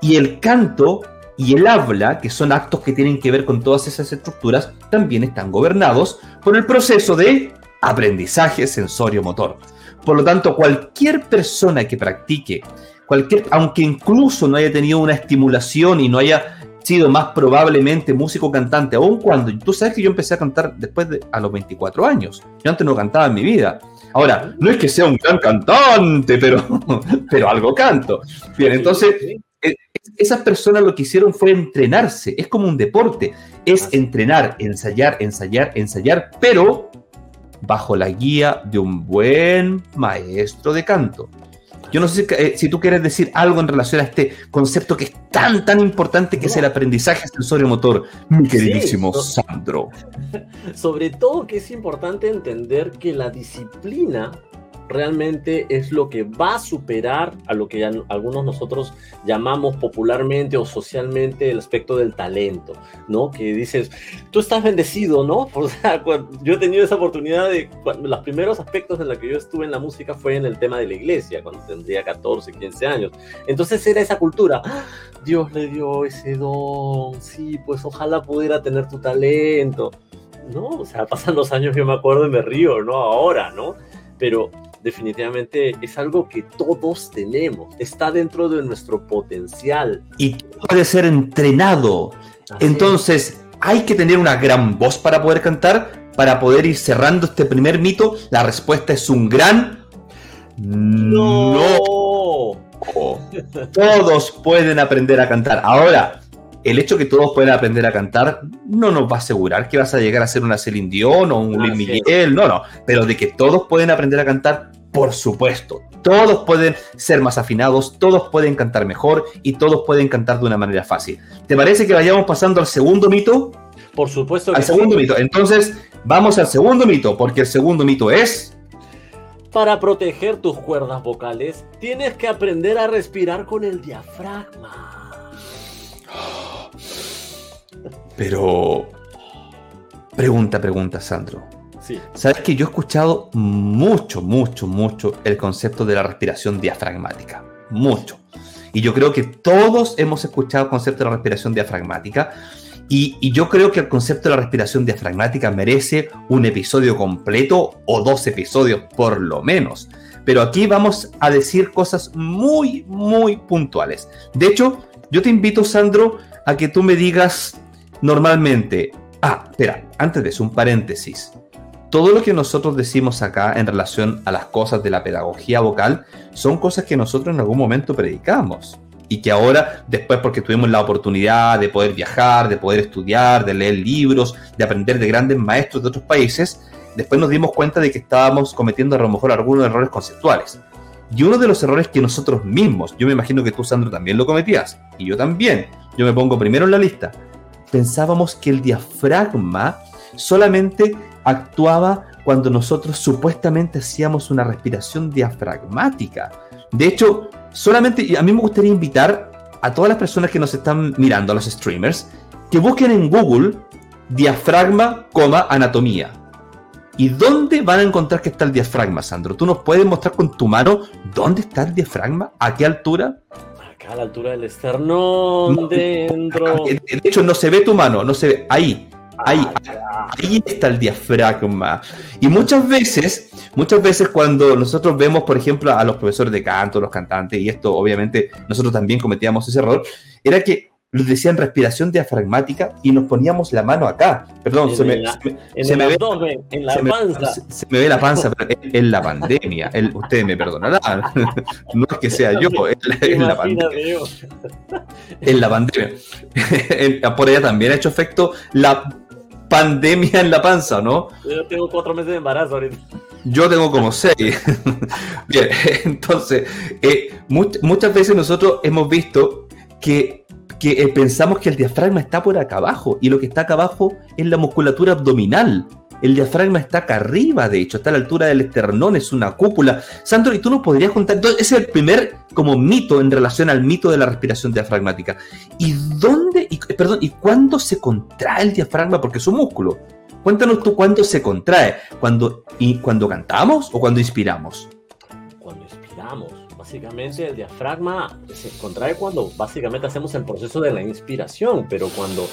Y 0.00 0.14
el 0.14 0.38
canto 0.38 1.00
y 1.36 1.56
el 1.56 1.66
habla, 1.66 2.18
que 2.18 2.30
son 2.30 2.52
actos 2.52 2.80
que 2.80 2.92
tienen 2.92 3.18
que 3.18 3.30
ver 3.30 3.44
con 3.44 3.62
todas 3.62 3.86
esas 3.86 4.12
estructuras, 4.12 4.72
también 4.90 5.24
están 5.24 5.50
gobernados 5.50 6.20
por 6.42 6.56
el 6.56 6.64
proceso 6.64 7.16
de 7.16 7.52
aprendizaje 7.80 8.66
sensorio-motor. 8.66 9.58
Por 10.04 10.16
lo 10.16 10.24
tanto, 10.24 10.54
cualquier 10.54 11.22
persona 11.24 11.84
que 11.84 11.96
practique, 11.96 12.62
cualquier, 13.06 13.46
aunque 13.50 13.82
incluso 13.82 14.46
no 14.46 14.56
haya 14.56 14.72
tenido 14.72 14.98
una 14.98 15.14
estimulación 15.14 16.00
y 16.00 16.08
no 16.08 16.18
haya 16.18 16.58
sido 16.84 17.08
más 17.08 17.28
probablemente 17.34 18.12
músico 18.12 18.52
cantante, 18.52 18.96
aun 18.96 19.18
cuando 19.18 19.56
tú 19.58 19.72
sabes 19.72 19.94
que 19.94 20.02
yo 20.02 20.10
empecé 20.10 20.34
a 20.34 20.38
cantar 20.38 20.76
después 20.76 21.08
de 21.08 21.20
a 21.32 21.40
los 21.40 21.50
24 21.50 22.04
años. 22.06 22.42
Yo 22.62 22.70
antes 22.70 22.84
no 22.84 22.94
cantaba 22.94 23.26
en 23.26 23.34
mi 23.34 23.42
vida. 23.42 23.78
Ahora, 24.12 24.54
no 24.58 24.70
es 24.70 24.76
que 24.76 24.88
sea 24.88 25.06
un 25.06 25.16
gran 25.16 25.38
cantante, 25.38 26.38
pero, 26.38 26.62
pero 27.30 27.48
algo 27.48 27.74
canto. 27.74 28.20
Bien, 28.56 28.74
entonces 28.74 29.14
esas 30.16 30.40
personas 30.42 30.82
lo 30.82 30.94
que 30.94 31.02
hicieron 31.02 31.32
fue 31.32 31.50
entrenarse, 31.50 32.34
es 32.36 32.48
como 32.48 32.68
un 32.68 32.76
deporte, 32.76 33.32
es 33.64 33.88
entrenar, 33.92 34.56
ensayar, 34.58 35.16
ensayar, 35.20 35.72
ensayar, 35.74 36.30
pero 36.40 36.90
bajo 37.62 37.96
la 37.96 38.08
guía 38.10 38.62
de 38.64 38.78
un 38.78 39.06
buen 39.06 39.82
maestro 39.96 40.72
de 40.72 40.84
canto. 40.84 41.28
Yo 41.92 42.00
no 42.00 42.08
sé 42.08 42.26
si, 42.26 42.66
eh, 42.66 42.68
tú 42.68 42.80
quieres 42.80 43.02
decir 43.02 43.30
algo 43.34 43.60
en 43.60 43.68
relación 43.68 44.00
a 44.00 44.04
este 44.04 44.32
concepto 44.50 44.96
que 44.96 45.04
es 45.04 45.12
tan, 45.30 45.64
tan 45.64 45.78
importante 45.78 46.40
que 46.40 46.46
es 46.46 46.56
el 46.56 46.64
aprendizaje 46.64 47.28
sensorio-motor, 47.28 48.04
mi 48.30 48.48
queridísimo 48.48 49.12
Sandro. 49.12 49.90
Sobre 50.74 51.10
todo 51.10 51.46
que 51.46 51.58
es 51.58 51.70
importante 51.70 52.28
entender 52.28 52.90
que 52.90 53.12
la 53.12 53.30
disciplina 53.30 54.32
realmente 54.88 55.66
es 55.68 55.92
lo 55.92 56.08
que 56.08 56.24
va 56.24 56.56
a 56.56 56.58
superar 56.58 57.34
a 57.46 57.54
lo 57.54 57.68
que 57.68 57.84
algunos 58.08 58.44
nosotros 58.44 58.92
llamamos 59.24 59.76
popularmente 59.76 60.56
o 60.56 60.64
socialmente 60.64 61.50
el 61.50 61.58
aspecto 61.58 61.96
del 61.96 62.14
talento, 62.14 62.74
¿no? 63.08 63.30
Que 63.30 63.54
dices, 63.54 63.90
tú 64.30 64.40
estás 64.40 64.62
bendecido, 64.62 65.24
¿no? 65.24 65.48
O 65.64 65.68
sea, 65.68 66.04
yo 66.42 66.54
he 66.54 66.56
tenido 66.58 66.84
esa 66.84 66.96
oportunidad 66.96 67.48
de, 67.48 67.70
los 68.02 68.18
primeros 68.20 68.60
aspectos 68.60 69.00
en 69.00 69.08
los 69.08 69.16
que 69.18 69.30
yo 69.30 69.38
estuve 69.38 69.64
en 69.64 69.70
la 69.70 69.78
música 69.78 70.12
fue 70.12 70.36
en 70.36 70.44
el 70.44 70.58
tema 70.58 70.78
de 70.78 70.86
la 70.86 70.94
iglesia, 70.94 71.42
cuando 71.42 71.62
tendría 71.66 72.04
14, 72.04 72.52
15 72.52 72.86
años. 72.86 73.12
Entonces 73.46 73.86
era 73.86 74.00
esa 74.00 74.18
cultura, 74.18 74.60
¡Ah! 74.64 74.84
Dios 75.24 75.50
le 75.52 75.68
dio 75.68 76.04
ese 76.04 76.34
don, 76.34 77.20
sí, 77.22 77.58
pues 77.64 77.84
ojalá 77.84 78.22
pudiera 78.22 78.62
tener 78.62 78.88
tu 78.88 78.98
talento. 78.98 79.90
¿no? 80.52 80.68
O 80.68 80.84
sea, 80.84 81.06
pasan 81.06 81.34
los 81.34 81.52
años, 81.52 81.74
yo 81.74 81.84
me 81.84 81.94
acuerdo 81.94 82.26
y 82.26 82.30
me 82.30 82.42
río, 82.42 82.82
¿no? 82.82 82.94
Ahora, 82.94 83.50
¿no? 83.50 83.76
Pero 84.18 84.50
definitivamente 84.84 85.74
es 85.80 85.98
algo 85.98 86.28
que 86.28 86.42
todos 86.42 87.10
tenemos, 87.10 87.74
está 87.78 88.12
dentro 88.12 88.48
de 88.48 88.62
nuestro 88.62 89.06
potencial. 89.06 90.04
Y 90.18 90.36
puede 90.68 90.84
ser 90.84 91.06
entrenado. 91.06 92.12
Entonces, 92.60 93.40
¿hay 93.60 93.80
que 93.82 93.94
tener 93.94 94.18
una 94.18 94.36
gran 94.36 94.78
voz 94.78 94.98
para 94.98 95.22
poder 95.22 95.40
cantar? 95.40 96.12
Para 96.14 96.38
poder 96.38 96.66
ir 96.66 96.76
cerrando 96.76 97.26
este 97.26 97.46
primer 97.46 97.80
mito, 97.80 98.16
la 98.30 98.44
respuesta 98.44 98.92
es 98.92 99.10
un 99.10 99.28
gran 99.28 99.84
no. 100.56 101.54
no. 101.54 102.60
Todos 103.72 104.30
pueden 104.30 104.78
aprender 104.78 105.20
a 105.20 105.28
cantar. 105.28 105.62
Ahora, 105.64 106.20
el 106.64 106.78
hecho 106.78 106.96
que 106.96 107.04
todos 107.04 107.32
puedan 107.34 107.54
aprender 107.54 107.84
a 107.86 107.92
cantar 107.92 108.40
no 108.66 108.90
nos 108.90 109.10
va 109.10 109.16
a 109.16 109.18
asegurar 109.18 109.68
que 109.68 109.76
vas 109.76 109.94
a 109.94 110.00
llegar 110.00 110.22
a 110.22 110.26
ser 110.26 110.42
una 110.42 110.58
Celine 110.58 110.88
Dion 110.88 111.30
o 111.30 111.40
un 111.40 111.56
Luis 111.58 111.76
Miguel, 111.76 112.34
no, 112.34 112.48
no, 112.48 112.62
pero 112.86 113.04
de 113.04 113.16
que 113.16 113.28
todos 113.28 113.66
pueden 113.68 113.90
aprender 113.90 114.18
a 114.18 114.24
cantar, 114.24 114.72
por 114.90 115.12
supuesto. 115.12 115.82
Todos 116.02 116.44
pueden 116.44 116.74
ser 116.96 117.20
más 117.20 117.38
afinados, 117.38 117.98
todos 117.98 118.28
pueden 118.30 118.56
cantar 118.56 118.86
mejor 118.86 119.24
y 119.42 119.54
todos 119.54 119.82
pueden 119.86 120.08
cantar 120.08 120.40
de 120.40 120.46
una 120.46 120.58
manera 120.58 120.84
fácil. 120.84 121.18
¿Te 121.46 121.56
parece 121.56 121.86
que 121.86 121.94
vayamos 121.94 122.26
pasando 122.26 122.60
al 122.60 122.66
segundo 122.66 123.08
mito? 123.08 123.52
Por 123.94 124.08
supuesto 124.08 124.52
que 124.52 124.58
Al 124.58 124.64
segundo 124.64 124.96
mito. 124.96 125.16
Entonces, 125.16 125.78
vamos 126.04 126.38
al 126.38 126.46
segundo 126.46 126.86
mito, 126.86 127.16
porque 127.16 127.42
el 127.42 127.46
segundo 127.46 127.84
mito 127.84 128.10
es... 128.10 128.56
Para 129.50 129.78
proteger 129.78 130.38
tus 130.38 130.58
cuerdas 130.58 131.02
vocales, 131.02 131.64
tienes 131.80 132.14
que 132.14 132.26
aprender 132.26 132.76
a 132.76 132.86
respirar 132.88 133.46
con 133.46 133.64
el 133.64 133.80
diafragma. 133.80 135.03
Pero... 138.16 138.88
Pregunta, 140.16 140.60
pregunta, 140.60 141.00
Sandro. 141.00 141.44
Sí. 141.80 142.00
Sabes 142.14 142.38
que 142.38 142.54
yo 142.54 142.66
he 142.66 142.68
escuchado 142.68 143.30
mucho, 143.34 144.22
mucho, 144.22 144.66
mucho 144.66 145.14
el 145.24 145.36
concepto 145.36 145.84
de 145.84 145.94
la 145.94 146.02
respiración 146.02 146.60
diafragmática. 146.60 147.44
Mucho. 147.70 148.18
Y 148.72 148.80
yo 148.80 148.94
creo 148.94 149.12
que 149.12 149.24
todos 149.24 149.94
hemos 149.98 150.24
escuchado 150.24 150.64
el 150.64 150.70
concepto 150.70 151.04
de 151.04 151.10
la 151.10 151.16
respiración 151.16 151.52
diafragmática. 151.52 152.32
Y, 152.88 153.16
y, 153.20 153.32
yo 153.32 153.48
creo 153.48 153.72
que 153.72 153.80
el 153.80 153.88
concepto 153.88 154.28
de 154.28 154.36
la 154.36 154.42
respiración 154.42 154.84
diafragmática 154.84 155.50
merece 155.50 156.10
un 156.28 156.44
episodio 156.44 156.96
completo 156.96 157.80
o 157.86 158.02
dos 158.02 158.26
episodios 158.26 158.82
por 158.94 159.20
lo 159.20 159.42
menos. 159.42 159.88
Pero 160.24 160.42
aquí 160.42 160.66
vamos 160.66 161.10
a 161.20 161.30
decir 161.30 161.70
cosas 161.70 162.14
muy, 162.14 162.84
muy 162.86 163.36
puntuales. 163.36 164.08
De 164.34 164.46
hecho, 164.46 164.84
yo 165.10 165.22
te 165.22 165.30
invito, 165.30 165.64
Sandro, 165.64 166.18
a 166.46 166.56
que 166.56 166.68
tú 166.68 166.82
me 166.82 166.96
digas 166.96 167.58
normalmente, 168.04 168.92
ah, 169.22 169.46
espera, 169.50 169.82
antes 169.96 170.22
de 170.22 170.28
eso, 170.28 170.44
un 170.44 170.50
paréntesis. 170.50 171.32
Todo 171.88 172.12
lo 172.12 172.22
que 172.22 172.34
nosotros 172.34 172.76
decimos 172.76 173.22
acá 173.22 173.54
en 173.56 173.66
relación 173.66 174.20
a 174.26 174.30
las 174.30 174.44
cosas 174.44 174.82
de 174.82 174.90
la 174.90 175.02
pedagogía 175.02 175.60
vocal 175.60 176.04
son 176.34 176.58
cosas 176.58 176.84
que 176.84 176.98
nosotros 176.98 177.34
en 177.34 177.40
algún 177.40 177.56
momento 177.56 177.94
predicamos 177.94 178.78
y 179.08 179.22
que 179.22 179.30
ahora, 179.30 179.84
después 179.88 180.18
porque 180.18 180.42
tuvimos 180.42 180.68
la 180.68 180.82
oportunidad 180.82 181.58
de 181.58 181.70
poder 181.70 181.94
viajar, 181.94 182.50
de 182.50 182.58
poder 182.58 182.80
estudiar, 182.80 183.42
de 183.46 183.54
leer 183.54 183.76
libros, 183.76 184.34
de 184.58 184.64
aprender 184.64 184.98
de 184.98 185.08
grandes 185.08 185.38
maestros 185.38 185.82
de 185.82 185.88
otros 185.88 186.04
países, 186.04 186.60
después 186.96 187.18
nos 187.18 187.30
dimos 187.30 187.52
cuenta 187.52 187.80
de 187.80 187.90
que 187.90 188.00
estábamos 188.00 188.52
cometiendo 188.52 188.96
a 188.96 188.98
lo 188.98 189.08
mejor 189.08 189.32
algunos 189.32 189.64
errores 189.64 189.88
conceptuales. 189.88 190.60
Y 191.16 191.22
uno 191.22 191.38
de 191.38 191.48
los 191.48 191.62
errores 191.62 191.88
que 191.88 192.02
nosotros 192.02 192.44
mismos, 192.44 192.94
yo 192.98 193.06
me 193.06 193.14
imagino 193.14 193.42
que 193.42 193.52
tú, 193.52 193.64
Sandro, 193.64 193.90
también 193.90 194.18
lo 194.18 194.26
cometías, 194.26 194.78
y 194.98 195.06
yo 195.06 195.16
también, 195.16 195.68
yo 195.96 196.04
me 196.04 196.12
pongo 196.12 196.38
primero 196.38 196.66
en 196.66 196.72
la 196.72 196.78
lista, 196.78 197.12
pensábamos 197.74 198.36
que 198.36 198.50
el 198.50 198.62
diafragma 198.62 199.80
solamente 200.14 200.96
actuaba 201.24 202.04
cuando 202.22 202.48
nosotros 202.48 202.96
supuestamente 202.96 203.80
hacíamos 203.80 204.30
una 204.30 204.44
respiración 204.44 205.10
diafragmática. 205.10 206.30
De 206.70 206.86
hecho, 206.86 207.30
solamente 207.50 208.16
a 208.16 208.22
mí 208.22 208.32
me 208.32 208.40
gustaría 208.40 208.70
invitar 208.70 209.58
a 209.60 209.74
todas 209.74 209.88
las 209.88 209.98
personas 209.98 210.30
que 210.30 210.38
nos 210.38 210.54
están 210.54 210.94
mirando, 210.98 211.32
a 211.32 211.34
los 211.34 211.46
streamers, 211.46 212.06
que 212.48 212.60
busquen 212.60 212.92
en 212.92 213.10
Google 213.10 213.56
diafragma, 214.08 215.06
coma, 215.12 215.48
anatomía 215.50 216.12
¿Y 216.96 217.08
dónde 217.08 217.60
van 217.62 217.80
a 217.80 217.82
encontrar 217.82 218.22
que 218.22 218.28
está 218.28 218.44
el 218.44 218.52
diafragma, 218.52 219.02
Sandro? 219.02 219.34
¿Tú 219.34 219.46
nos 219.46 219.58
puedes 219.64 219.84
mostrar 219.84 220.14
con 220.14 220.36
tu 220.36 220.46
mano 220.46 220.82
dónde 221.12 221.40
está 221.40 221.64
el 221.64 221.74
diafragma? 221.74 222.30
¿A 222.38 222.54
qué 222.54 222.66
altura? 222.66 223.18
Acá 223.84 223.92
a 223.92 223.96
la 223.96 224.02
altura 224.02 224.30
del 224.30 224.44
esternón, 224.44 225.68
dentro. 225.68 226.64
De 226.64 227.00
hecho, 227.02 227.22
no 227.22 227.34
se 227.34 227.50
ve 227.50 227.60
tu 227.60 227.74
mano, 227.74 228.02
no 228.02 228.14
se 228.14 228.28
ve. 228.28 228.46
Ahí, 228.48 228.88
ahí, 229.18 229.46
ah, 229.68 230.10
ahí 230.18 230.42
está 230.44 230.68
el 230.68 230.78
diafragma. 230.78 231.82
Y 232.18 232.28
muchas 232.28 232.66
veces, 232.66 233.30
muchas 233.54 233.82
veces 233.82 234.08
cuando 234.08 234.56
nosotros 234.56 234.96
vemos, 234.96 235.24
por 235.24 235.36
ejemplo, 235.36 235.76
a 235.76 235.84
los 235.84 235.96
profesores 235.96 236.32
de 236.32 236.42
canto, 236.42 236.80
los 236.80 236.90
cantantes, 236.90 237.38
y 237.38 237.48
esto 237.48 237.74
obviamente 237.74 238.30
nosotros 238.48 238.72
también 238.72 238.98
cometíamos 238.98 239.46
ese 239.48 239.58
error, 239.58 239.82
era 240.22 240.42
que 240.42 240.70
nos 240.94 241.08
decían 241.08 241.36
respiración 241.36 241.90
diafragmática 241.90 242.76
y 242.84 242.92
nos 242.92 243.04
poníamos 243.04 243.52
la 243.52 243.64
mano 243.64 243.88
acá. 243.88 244.26
Perdón, 244.44 244.76
se 244.76 244.84
me, 244.84 245.02
se 245.64 245.76
me, 245.76 245.86
ve, 245.88 245.98
en 246.52 246.66
la 246.66 246.78
panza. 246.78 247.34
se, 247.48 247.66
me 247.68 247.80
ve 247.80 247.88
la 247.88 247.98
panza, 247.98 248.30
pero 248.30 248.56
es, 248.62 248.82
la 248.84 249.02
pandemia. 249.02 249.72
ustedes 249.92 250.24
me 250.24 250.36
perdonarán. 250.36 251.02
no 251.74 251.86
es 251.90 251.98
que 251.98 252.10
sea 252.10 252.38
yo, 252.38 252.48
es, 252.68 252.78
la 253.18 253.36
pandemia. 253.36 253.98
Es 255.20 255.34
la 255.34 255.48
pandemia. 255.48 255.96
Por 257.16 257.28
allá 257.28 257.40
también 257.40 257.72
ha 257.72 257.74
hecho 257.74 257.88
efecto 257.88 258.30
la 258.52 258.88
pandemia 259.48 260.20
en 260.20 260.30
la 260.30 260.40
panza, 260.40 260.80
¿no? 260.80 261.08
Yo 261.28 261.44
tengo 261.48 261.68
cuatro 261.68 261.92
meses 261.92 262.12
de 262.12 262.18
embarazo 262.18 262.54
ahorita. 262.54 262.76
Yo 263.24 263.48
tengo 263.48 263.68
como 263.72 263.90
seis. 263.90 264.40
Bien, 265.26 265.48
entonces, 265.86 266.48
eh, 266.82 267.18
muchas 267.28 267.92
veces 267.92 268.14
nosotros 268.14 268.60
hemos 268.62 268.88
visto 268.88 269.48
que 269.80 270.23
que 270.58 270.72
eh, 270.72 270.88
pensamos 270.88 271.38
que 271.38 271.48
el 271.50 271.56
diafragma 271.56 272.00
está 272.00 272.22
por 272.22 272.38
acá 272.38 272.56
abajo 272.56 272.98
y 273.00 273.08
lo 273.08 273.18
que 273.18 273.26
está 273.26 273.42
acá 273.42 273.54
abajo 273.54 273.94
es 274.16 274.26
la 274.26 274.36
musculatura 274.36 274.92
abdominal. 274.92 275.66
El 276.02 276.14
diafragma 276.14 276.58
está 276.58 276.78
acá 276.78 276.96
arriba, 276.96 277.48
de 277.48 277.60
hecho, 277.60 277.78
está 277.78 277.90
a 277.90 277.94
la 277.94 278.00
altura 278.00 278.26
del 278.26 278.42
esternón, 278.42 278.96
es 278.96 279.12
una 279.12 279.32
cúpula. 279.32 279.82
Sandro, 280.02 280.34
¿y 280.34 280.38
tú 280.38 280.50
nos 280.50 280.60
podrías 280.60 280.92
contar? 280.92 281.18
es 281.38 281.52
el 281.52 281.66
primer 281.66 282.16
como 282.34 282.58
mito 282.58 283.00
en 283.00 283.10
relación 283.10 283.48
al 283.48 283.62
mito 283.62 283.90
de 283.90 283.96
la 283.96 284.06
respiración 284.06 284.52
diafragmática. 284.52 285.16
¿Y 285.58 285.72
dónde, 285.72 286.46
y, 286.50 286.58
perdón, 286.58 286.98
y 287.00 287.08
cuándo 287.10 287.58
se 287.58 287.78
contrae 287.78 288.42
el 288.42 288.52
diafragma? 288.52 289.00
Porque 289.00 289.18
es 289.18 289.26
un 289.26 289.36
músculo. 289.36 289.78
Cuéntanos 290.22 290.62
tú 290.62 290.74
cuándo 290.74 291.04
se 291.04 291.22
contrae. 291.22 291.76
¿Cuando, 292.00 292.44
y, 292.58 292.78
¿Cuando 292.78 293.08
cantamos 293.08 293.70
o 293.72 293.80
cuando 293.80 294.00
inspiramos? 294.00 294.68
Cuando 295.38 295.64
inspiramos 295.64 296.43
Básicamente 296.74 297.28
el 297.28 297.36
diafragma 297.36 298.18
se 298.34 298.48
contrae 298.58 298.96
cuando 298.96 299.30
básicamente 299.36 299.86
hacemos 299.86 300.12
el 300.16 300.24
proceso 300.24 300.60
de 300.60 300.72
la 300.72 300.82
inspiración, 300.82 301.68
pero 301.70 301.88
cuando 301.88 302.26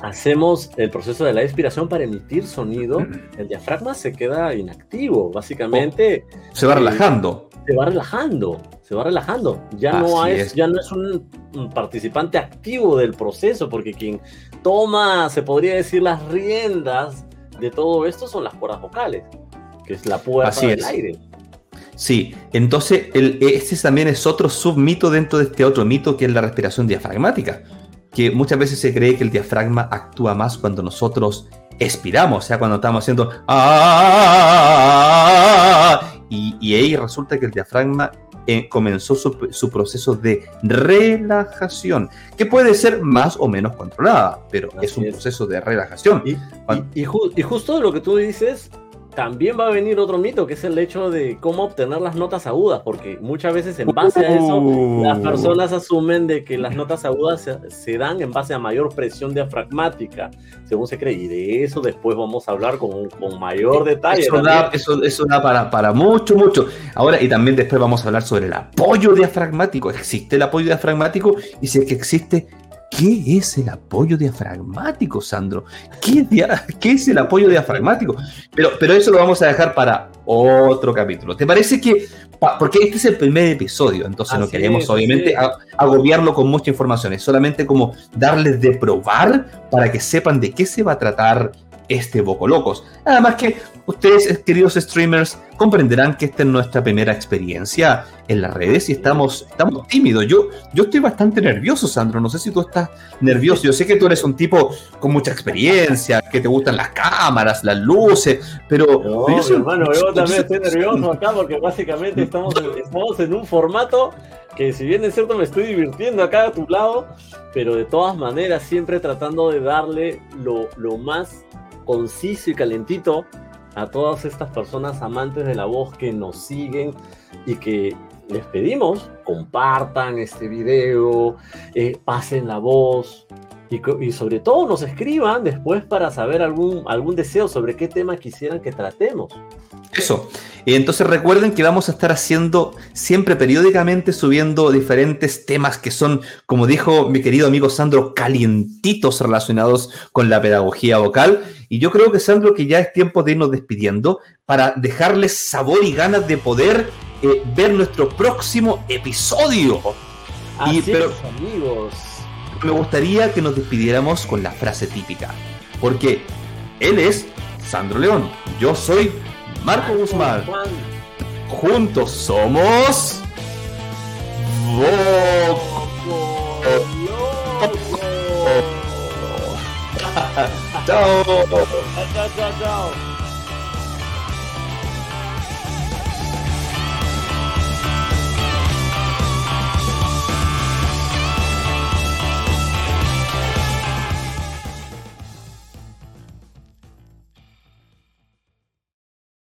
hacemos 0.00 0.70
el 0.78 0.88
proceso 0.88 1.26
de 1.26 1.34
la 1.34 1.42
inspiración 1.42 1.86
para 1.86 2.04
emitir 2.04 2.46
sonido, 2.46 3.06
el 3.36 3.48
diafragma 3.48 3.92
se 3.92 4.14
queda 4.14 4.54
inactivo, 4.54 5.30
básicamente. 5.30 6.24
se 6.54 6.66
va 6.66 6.76
relajando. 6.76 7.50
Se 7.66 7.76
va 7.76 7.84
relajando, 7.84 8.62
se 8.80 8.94
va 8.94 9.04
relajando. 9.04 9.62
Ya, 9.76 10.00
no 10.00 10.24
es, 10.24 10.54
ya 10.54 10.68
no 10.68 10.80
es 10.80 10.90
un, 10.90 11.28
participante 11.74 12.38
activo 12.38 12.96
del 12.96 13.12
proceso, 13.12 13.68
porque 13.68 13.92
quien 13.92 14.22
toma, 14.62 15.28
se 15.28 15.42
podría 15.42 15.74
decir, 15.74 16.00
las 16.00 16.26
riendas 16.28 17.26
de 17.60 17.70
todo 17.70 18.06
esto 18.06 18.26
son 18.26 18.42
las 18.42 18.54
cuerdas 18.54 18.80
vocales, 18.80 19.24
que 19.84 19.92
es 19.92 20.06
la 20.06 20.16
puerta 20.16 20.62
del 20.62 20.82
aire. 20.82 21.25
Sí, 21.96 22.34
entonces 22.52 23.06
el, 23.14 23.38
este 23.40 23.74
también 23.76 24.06
es 24.08 24.26
otro 24.26 24.50
submito 24.50 25.10
dentro 25.10 25.38
de 25.38 25.46
este 25.46 25.64
otro 25.64 25.86
mito 25.86 26.16
que 26.18 26.26
es 26.26 26.30
la 26.30 26.42
respiración 26.42 26.86
diafragmática, 26.86 27.62
que 28.12 28.30
muchas 28.30 28.58
veces 28.58 28.78
se 28.78 28.92
cree 28.92 29.16
que 29.16 29.24
el 29.24 29.30
diafragma 29.30 29.88
actúa 29.90 30.34
más 30.34 30.58
cuando 30.58 30.82
nosotros 30.82 31.48
expiramos, 31.78 32.44
o 32.44 32.46
sea, 32.46 32.58
cuando 32.58 32.76
estamos 32.76 33.02
haciendo 33.02 33.30
ah", 33.48 34.76
y, 36.28 36.74
ahí 36.74 36.94
resulta 36.96 37.38
que 37.38 37.46
el 37.46 37.52
diafragma 37.52 38.12
eh, 38.46 38.68
comenzó 38.68 39.14
su, 39.14 39.70
proceso 39.70 40.14
de 40.14 40.46
relajación, 40.62 42.10
que 42.36 42.44
puede 42.44 42.74
ser 42.74 43.00
más 43.00 43.38
o 43.38 43.48
menos 43.48 43.74
controlada, 43.74 44.40
pero 44.50 44.68
es 44.82 44.98
un 44.98 45.04
proceso 45.04 45.46
de 45.46 45.60
relajación. 45.60 46.22
Y, 46.26 46.36
y, 47.00 47.04
justo 47.04 47.80
lo 47.80 47.90
que 47.92 48.00
tú 48.00 48.16
dices 48.16 48.70
también 49.16 49.58
va 49.58 49.66
a 49.66 49.70
venir 49.70 49.98
otro 49.98 50.18
mito, 50.18 50.46
que 50.46 50.54
es 50.54 50.62
el 50.62 50.78
hecho 50.78 51.10
de 51.10 51.38
cómo 51.40 51.64
obtener 51.64 52.00
las 52.02 52.14
notas 52.14 52.46
agudas, 52.46 52.82
porque 52.84 53.18
muchas 53.20 53.54
veces 53.54 53.78
en 53.80 53.88
base 53.88 54.20
a 54.24 54.36
eso 54.36 54.62
las 55.02 55.18
uh. 55.18 55.22
personas 55.22 55.72
asumen 55.72 56.26
de 56.26 56.44
que 56.44 56.58
las 56.58 56.76
notas 56.76 57.04
agudas 57.06 57.48
se, 57.68 57.98
dan 57.98 58.20
en 58.20 58.30
base 58.30 58.52
a 58.52 58.58
mayor 58.58 58.94
presión 58.94 59.32
diafragmática, 59.32 60.30
según 60.66 60.86
se 60.86 60.98
cree, 60.98 61.14
y 61.14 61.28
de 61.28 61.64
eso 61.64 61.80
después 61.80 62.14
vamos 62.14 62.46
a 62.46 62.52
hablar 62.52 62.76
con, 62.76 63.08
con 63.08 63.40
mayor 63.40 63.84
detalle. 63.84 64.20
Eso 64.20 64.42
da, 64.42 64.68
eso, 64.72 65.02
eso 65.02 65.24
da, 65.26 65.42
para, 65.42 65.70
para 65.70 65.94
mucho, 65.94 66.36
mucho. 66.36 66.66
Ahora, 66.94 67.20
y 67.20 67.26
también 67.26 67.56
después 67.56 67.80
vamos 67.80 68.04
a 68.04 68.08
hablar 68.08 68.22
sobre 68.22 68.46
el 68.46 68.52
apoyo 68.52 69.14
diafragmático. 69.14 69.90
¿Existe 69.90 70.36
el 70.36 70.42
apoyo 70.42 70.66
diafragmático? 70.66 71.36
Y 71.62 71.66
si 71.68 71.78
es 71.78 71.86
que 71.86 71.94
existe, 71.94 72.48
¿Qué 72.90 73.36
es 73.36 73.58
el 73.58 73.68
apoyo 73.68 74.16
diafragmático, 74.16 75.20
Sandro? 75.20 75.64
¿Qué, 76.00 76.26
¿Qué, 76.80 76.92
es 76.92 77.08
el 77.08 77.18
apoyo 77.18 77.48
diafragmático? 77.48 78.16
Pero, 78.54 78.70
pero 78.78 78.94
eso 78.94 79.10
lo 79.10 79.18
vamos 79.18 79.42
a 79.42 79.48
dejar 79.48 79.74
para 79.74 80.10
otro 80.24 80.94
capítulo. 80.94 81.36
¿Te 81.36 81.46
parece 81.46 81.80
que, 81.80 82.06
porque 82.58 82.78
este 82.82 82.96
es 82.96 83.04
el 83.06 83.16
primer 83.16 83.48
episodio, 83.48 84.06
entonces 84.06 84.38
no 84.38 84.48
queremos 84.48 84.88
obviamente 84.88 85.34
agobiarlo 85.76 86.32
con 86.34 86.48
mucha 86.48 86.70
información, 86.70 87.12
es 87.12 87.22
solamente 87.22 87.66
como 87.66 87.94
darles 88.14 88.60
de 88.60 88.72
probar 88.72 89.68
para 89.70 89.90
que 89.90 90.00
sepan 90.00 90.40
de 90.40 90.52
qué 90.52 90.66
se 90.66 90.82
va 90.82 90.92
a 90.92 90.98
tratar 90.98 91.52
este 91.88 92.20
Boco 92.20 92.48
Locos. 92.48 92.84
Además 93.04 93.36
que 93.36 93.56
ustedes, 93.86 94.38
queridos 94.40 94.74
streamers, 94.74 95.38
comprenderán 95.56 96.16
que 96.16 96.26
esta 96.26 96.42
es 96.42 96.48
nuestra 96.48 96.82
primera 96.82 97.12
experiencia 97.12 98.04
en 98.28 98.42
las 98.42 98.52
redes 98.52 98.88
y 98.88 98.92
estamos, 98.92 99.46
estamos 99.48 99.86
tímidos. 99.86 100.26
Yo, 100.26 100.48
yo 100.74 100.84
estoy 100.84 101.00
bastante 101.00 101.40
nervioso, 101.40 101.86
Sandro. 101.86 102.20
No 102.20 102.28
sé 102.28 102.38
si 102.38 102.50
tú 102.50 102.60
estás 102.60 102.90
nervioso. 103.20 103.62
Yo 103.62 103.72
sé 103.72 103.86
que 103.86 103.96
tú 103.96 104.06
eres 104.06 104.22
un 104.24 104.34
tipo 104.34 104.74
con 104.98 105.12
mucha 105.12 105.30
experiencia, 105.30 106.20
que 106.20 106.40
te 106.40 106.48
gustan 106.48 106.76
las 106.76 106.90
cámaras, 106.90 107.64
las 107.64 107.78
luces, 107.78 108.60
pero... 108.68 108.86
yo 109.28 109.56
hermano, 109.56 109.86
yo 109.92 110.12
también 110.12 110.40
estoy 110.40 110.58
nervioso 110.58 111.12
acá 111.12 111.32
porque 111.32 111.58
básicamente 111.58 112.22
estamos, 112.22 112.54
estamos 112.76 113.20
en 113.20 113.34
un 113.34 113.46
formato 113.46 114.12
que 114.56 114.72
si 114.72 114.86
bien 114.86 115.04
es 115.04 115.14
cierto 115.14 115.36
me 115.36 115.44
estoy 115.44 115.64
divirtiendo 115.66 116.22
acá 116.22 116.46
a 116.46 116.52
tu 116.52 116.66
lado, 116.68 117.06
pero 117.52 117.76
de 117.76 117.84
todas 117.84 118.16
maneras 118.16 118.62
siempre 118.62 118.98
tratando 119.00 119.50
de 119.50 119.60
darle 119.60 120.20
lo, 120.42 120.68
lo 120.76 120.96
más 120.96 121.44
conciso 121.84 122.50
y 122.50 122.54
calentito 122.54 123.26
a 123.76 123.86
todas 123.86 124.24
estas 124.24 124.50
personas 124.50 125.02
amantes 125.02 125.46
de 125.46 125.54
la 125.54 125.66
voz 125.66 125.96
que 125.96 126.12
nos 126.12 126.38
siguen 126.38 126.94
y 127.44 127.54
que 127.56 127.94
les 128.28 128.44
pedimos 128.46 129.08
compartan 129.24 130.18
este 130.18 130.48
video, 130.48 131.36
eh, 131.74 131.96
pasen 132.04 132.48
la 132.48 132.58
voz 132.58 133.26
y, 133.70 133.80
y, 134.00 134.12
sobre 134.12 134.40
todo 134.40 134.66
nos 134.66 134.82
escriban 134.82 135.44
después 135.44 135.84
para 135.84 136.10
saber 136.10 136.42
algún, 136.42 136.84
algún 136.86 137.16
deseo 137.16 137.48
sobre 137.48 137.76
qué 137.76 137.88
tema 137.88 138.16
quisieran 138.16 138.60
que 138.60 138.72
tratemos. 138.72 139.32
Eso. 139.92 140.30
Entonces 140.74 141.06
recuerden 141.06 141.52
que 141.52 141.62
vamos 141.62 141.88
a 141.88 141.92
estar 141.92 142.10
haciendo 142.10 142.74
siempre 142.92 143.36
periódicamente 143.36 144.12
subiendo 144.12 144.72
diferentes 144.72 145.46
temas 145.46 145.78
que 145.78 145.92
son, 145.92 146.22
como 146.44 146.66
dijo 146.66 147.08
mi 147.08 147.22
querido 147.22 147.46
amigo 147.46 147.70
Sandro, 147.70 148.14
calientitos 148.14 149.20
relacionados 149.20 149.90
con 150.10 150.28
la 150.28 150.42
pedagogía 150.42 150.98
vocal. 150.98 151.44
Y 151.68 151.78
yo 151.78 151.92
creo 151.92 152.10
que 152.10 152.18
Sandro 152.18 152.52
que 152.52 152.66
ya 152.66 152.80
es 152.80 152.92
tiempo 152.92 153.22
de 153.22 153.32
irnos 153.32 153.52
despidiendo 153.52 154.18
para 154.44 154.72
dejarles 154.76 155.38
sabor 155.48 155.84
y 155.84 155.92
ganas 155.92 156.26
de 156.26 156.36
poder 156.36 156.90
eh, 157.22 157.42
ver 157.54 157.72
nuestro 157.72 158.08
próximo 158.08 158.84
episodio. 158.88 159.80
Así 160.58 160.82
pero, 160.84 161.12
amigos. 161.38 161.94
Me 162.64 162.72
gustaría 162.72 163.32
que 163.32 163.40
nos 163.40 163.54
despidiéramos 163.54 164.26
con 164.26 164.42
la 164.42 164.50
frase 164.50 164.88
típica, 164.88 165.32
porque 165.80 166.22
él 166.80 166.98
es 166.98 167.26
Sandro 167.64 167.98
León, 167.98 168.30
yo 168.58 168.74
soy 168.74 169.12
Marco 169.66 169.94
Guzmán. 169.96 170.44
Juntos 171.48 172.12
somos. 172.12 173.20
chao. 180.86 181.24
chao, 182.14 182.28
chao, 182.36 182.52
chao. 182.60 183.05